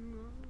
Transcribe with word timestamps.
Good. 0.00 0.49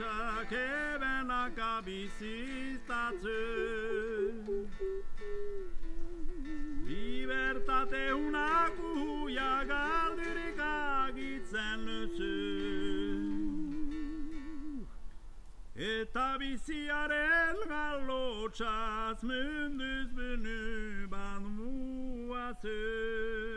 Gasak 0.00 0.52
erenak 0.52 1.58
abiziztatzen 1.60 3.28
Libertate 6.88 8.04
unak 8.14 8.74
uia 8.80 9.64
galdirik 9.68 10.58
agitzen 10.68 11.84
nutzen 11.84 13.20
Eta 15.76 16.28
biziaren 16.40 17.56
galotxaz 17.68 19.20
munduz 19.22 20.10
bunu 20.16 21.08
ban 21.12 21.42
muatzen 21.60 23.49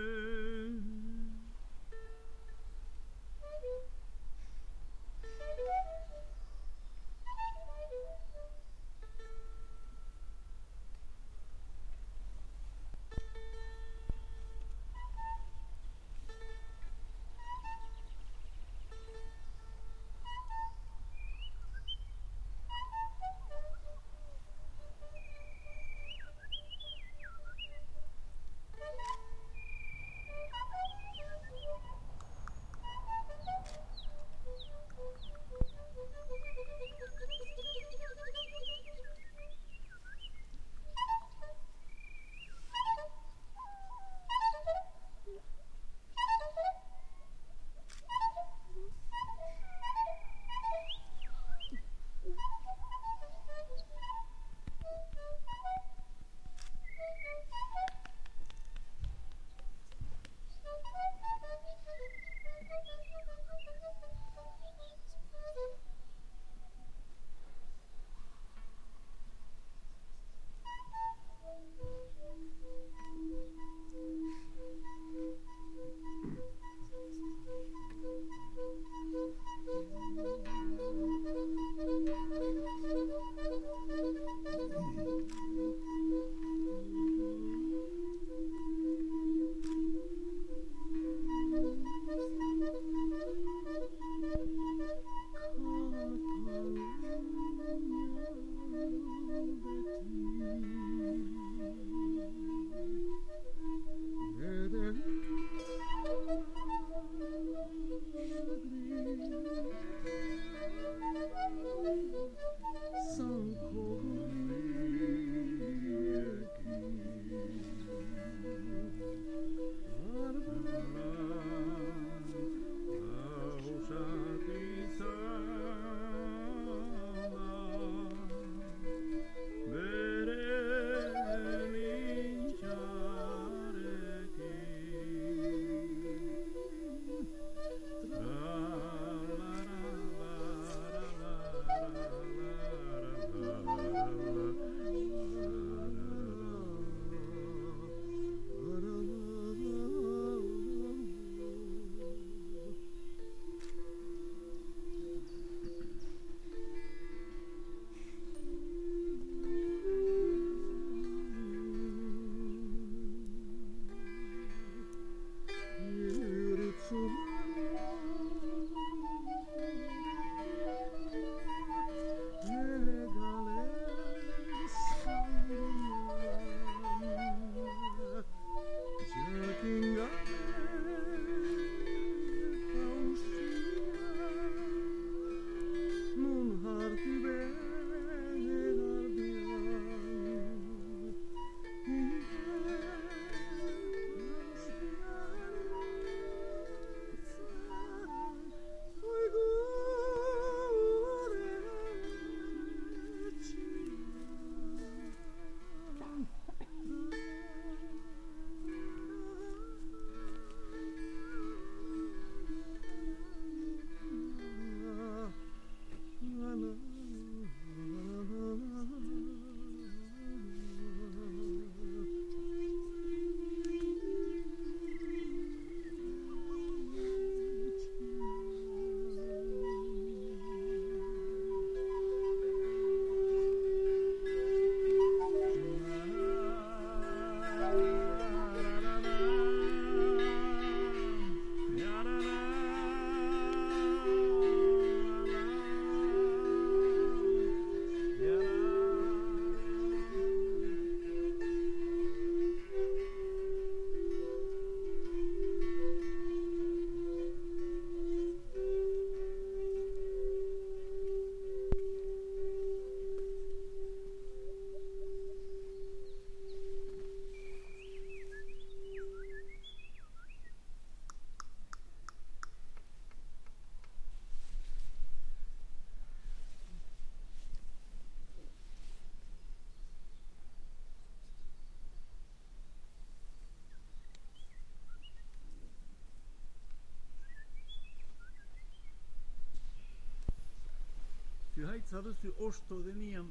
Gaitz 291.63 291.93
aduzu 291.95 292.33
osto 292.47 292.81
denian 292.83 293.29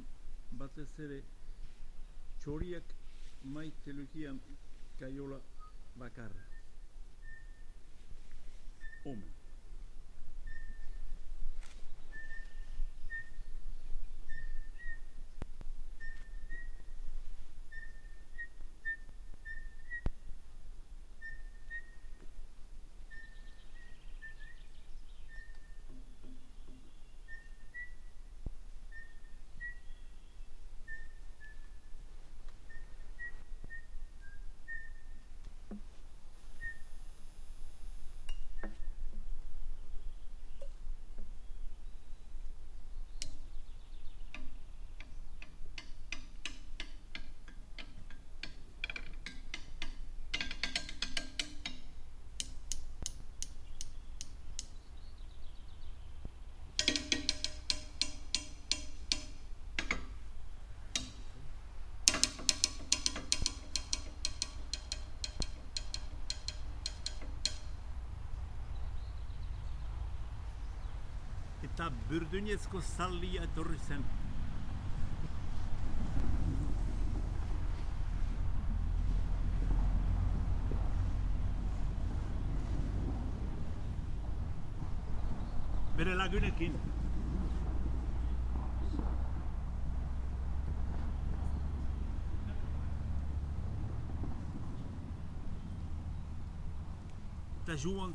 batez 0.61 0.89
ere 1.07 1.19
txoriak 2.45 2.95
maite 3.57 3.93
lukian 3.99 4.41
kaiola 5.01 5.41
bakarra. 6.01 6.47
Omen. 9.13 9.42
ta 71.77 71.91
Burdunecko-Salli 72.09 73.39
a 73.39 73.47
Torsen. 73.55 74.05
Ved 85.97 86.07
lagunen 86.17 86.55
kin. 86.59 86.75
Ta 97.67 97.77
Joan. 97.77 98.15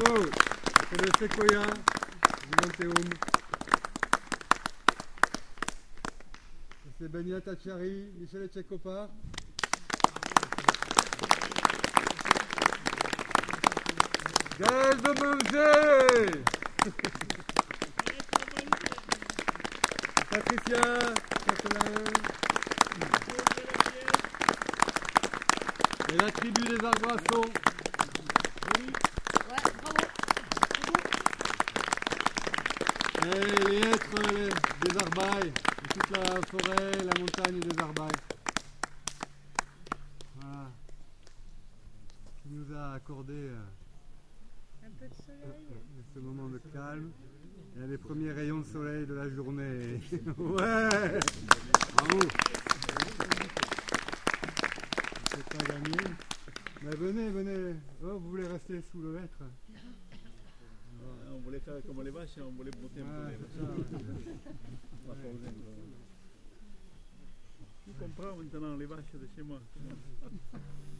Bravo 0.00 0.30
pour 0.88 0.98
le 0.98 1.10
séquoia 1.18 1.64
du 1.66 2.90
C'est 6.98 7.08
Benia 7.08 7.40
Tachari, 7.40 8.10
Michel 8.18 8.42
Etchekopar. 8.42 9.08
Gaz 14.58 15.02
de 15.02 15.12
manger 15.24 16.44
Patricia 20.30 20.80
Catalin 21.44 22.04
Et 26.08 26.16
la 26.16 26.30
tribu 26.30 26.62
des 26.62 26.84
Arboissons. 26.84 27.50
Ouais, 29.48 29.62
bravo. 29.82 30.02
Et 33.26 33.70
les 33.70 33.88
êtres 33.88 34.22
les- 34.32 34.88
des 34.88 34.94
Arbailles, 35.04 35.52
toute 35.92 36.10
la 36.10 36.24
forêt, 36.42 36.92
la 37.04 37.20
montagne 37.20 37.60
des 37.60 37.78
Arbailles. 37.82 38.20
Voilà. 40.40 40.66
Qui 42.42 42.48
nous 42.50 42.76
a 42.76 42.94
accordé 42.94 43.32
euh, 43.34 43.58
Un 44.84 44.90
peu 44.98 45.06
de 45.08 45.14
soleil. 45.26 45.66
ce 46.14 46.18
moment 46.18 46.48
de 46.48 46.58
calme 46.72 47.10
et 47.76 47.86
les 47.86 47.98
premiers 47.98 48.32
rayons 48.32 48.60
de 48.60 48.64
soleil 48.64 49.06
de 49.06 49.14
la 49.14 49.28
journée. 49.30 50.00
ouais 50.12 50.28
Bravo 51.96 52.20
C'est 55.30 55.48
pas 55.48 55.64
gagné. 55.72 55.96
Mais 56.82 56.96
venez, 56.96 57.30
venez. 57.30 57.74
Oh, 58.02 58.18
vous 58.18 58.30
voulez 58.30 58.46
rester 58.46 58.80
sous 58.90 59.00
le 59.00 59.16
hêtre 59.18 59.42
On 61.32 61.38
voulait 61.38 61.60
faire 61.60 61.80
comme 61.86 62.02
les 62.02 62.10
vaches, 62.10 62.38
on 62.40 62.50
voulait 62.50 62.72
monter 62.80 63.00
un 63.00 63.04
peu 63.04 63.28
les. 63.28 63.36
Tu 67.84 67.90
comprends 67.98 68.36
maintenant 68.36 68.76
les 68.76 68.86
vaches 68.86 69.12
de 69.14 69.26
chez 69.34 69.42
moi. 69.42 69.60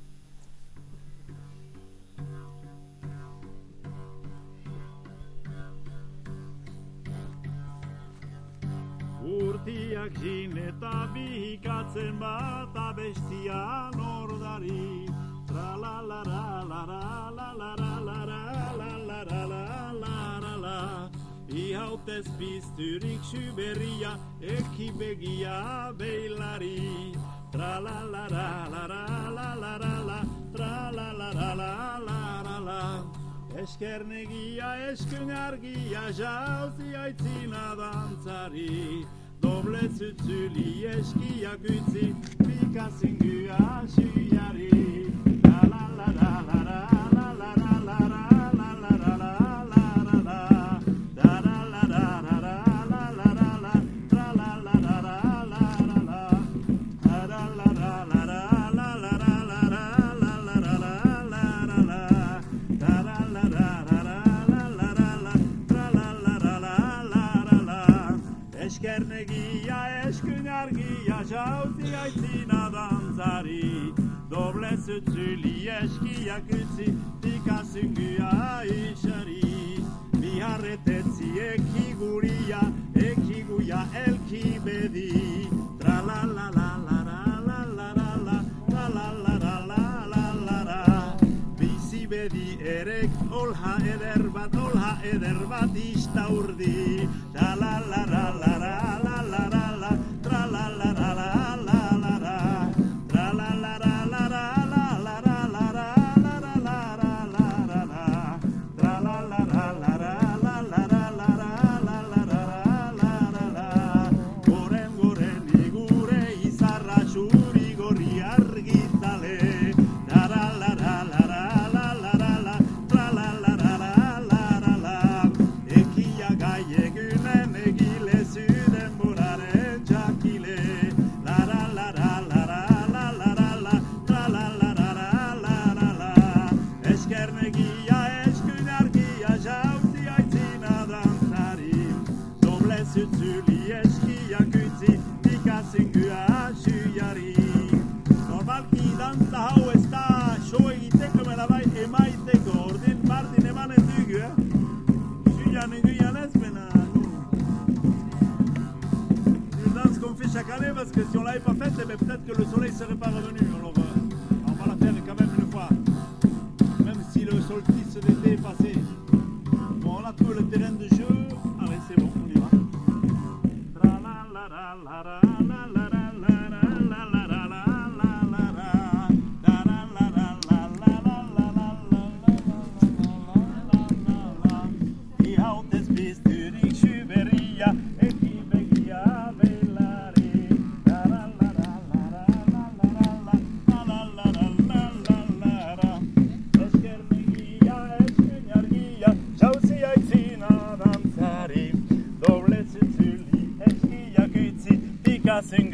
Urtiak 9.61 10.17
sin 10.17 10.57
eta 10.57 11.11
bihikatzen 11.13 12.17
bat 12.19 12.73
abestia 12.73 13.91
nordari 13.93 15.05
Tra 15.47 15.77
la 15.77 16.01
la 16.01 16.23
la 16.25 16.65
la 16.65 16.81
la 16.89 17.03
la 17.37 17.53
la 17.59 17.75
la 17.77 17.93
la 18.01 18.25
la 18.25 18.41
la 18.81 18.93
la 19.05 19.45
la 19.45 19.93
la 20.01 20.39
la 20.41 20.57
la 20.65 22.21
pizturik 22.39 23.21
syberia 23.23 24.17
eki 24.41 24.91
begia 24.97 25.93
beilari 25.93 27.13
Tra 27.53 27.81
la 27.81 28.01
la 28.01 28.27
la 28.33 28.65
la 28.73 28.89
la 28.89 29.05
la 29.29 29.55
la 29.61 29.77
la 29.77 29.95
la 30.09 30.21
Tra 30.57 30.91
la 30.91 31.13
la 31.13 31.33
la 31.33 31.55
la 31.55 31.99
la 32.09 32.43
la 32.49 32.59
la 32.61 33.05
Eskernegia, 33.61 34.89
eskenargia, 34.89 36.09
jauzi 36.17 36.95
aitzina 36.97 37.75
dantzari 37.77 39.20
Doble 39.41 39.81
zutzuli, 39.97 40.85
eskiak 40.87 41.65
utzi, 41.75 42.15
pikazingua 42.45 43.85
suyari 43.95 44.69
La 45.45 45.61
la 45.73 45.85
la 45.97 46.09
la 46.19 46.33
la 46.49 46.59
la 46.69 46.70
Eskernegia, 68.81 70.09
eskunargia, 70.09 71.19
jauzi 71.29 71.91
aitzina 71.95 72.71
dantzari 72.73 73.93
Doble 74.31 74.71
zutzuli, 74.75 75.69
eskiak 75.69 76.49
utzi, 76.49 76.87
pikazingua 77.21 78.65
isari. 78.65 79.85
Biharretetzi 80.17 81.29
ekiguria, 81.51 82.63
ekiguia 82.95 83.85
elki 84.07 84.59
bedi. 84.65 85.47
Tra 85.79 86.01
la 86.01 86.25
la 86.25 86.49
la 86.49 86.73
la 86.81 87.05
la 87.05 87.37
la 87.45 87.61
la 87.77 87.93
la 87.93 87.93
la 87.93 88.25
la 88.25 88.89
la 88.89 89.11
la 89.13 89.37
la 89.37 89.59
la 89.69 90.07
la 90.09 90.33
la 90.47 90.63
la 90.65 91.17
Bizi 91.59 92.07
bedi 92.07 92.57
erek 92.65 93.11
olha 93.31 93.77
eder 93.85 94.31
bat, 94.33 94.57
olha 94.57 94.97
eder 95.05 95.45
bat 95.53 95.77
istaurdi. 95.77 97.09
La 97.35 97.55
la 97.55 97.79
la 97.91 98.05
la 98.07 98.25
la 98.40 98.40
parce 160.81 160.93
que 160.93 161.03
si 161.11 161.19
on 161.19 161.23
l'avait 161.25 161.41
pas 161.41 161.53
faite, 161.53 161.75
eh 161.79 161.85
ben, 161.85 161.97
peut-être 161.99 162.25
que 162.25 162.39
le 162.39 162.45
soleil 162.47 162.73
serait 162.73 162.95
pas 162.95 163.09
revenu. 163.09 163.41
Alors 163.59 163.75
euh, 163.77 164.47
on 164.49 164.53
va 164.53 164.67
la 164.69 164.77
faire 164.77 164.95
quand 165.07 165.21
même 165.21 165.31
une 165.39 165.51
fois. 165.51 165.69
Même 166.83 167.03
si 167.13 167.21
le 167.27 167.33
solstice 167.43 168.01
d'été 168.03 168.33
est 168.33 168.43
passé. 168.43 168.75
Bon, 169.83 169.99
on 170.03 170.07
a 170.07 170.13
trouvé 170.15 170.37
le 170.37 170.45
terrain 170.47 170.73
de 170.73 170.89
jeu. 170.89 171.30
nothing 205.41 205.70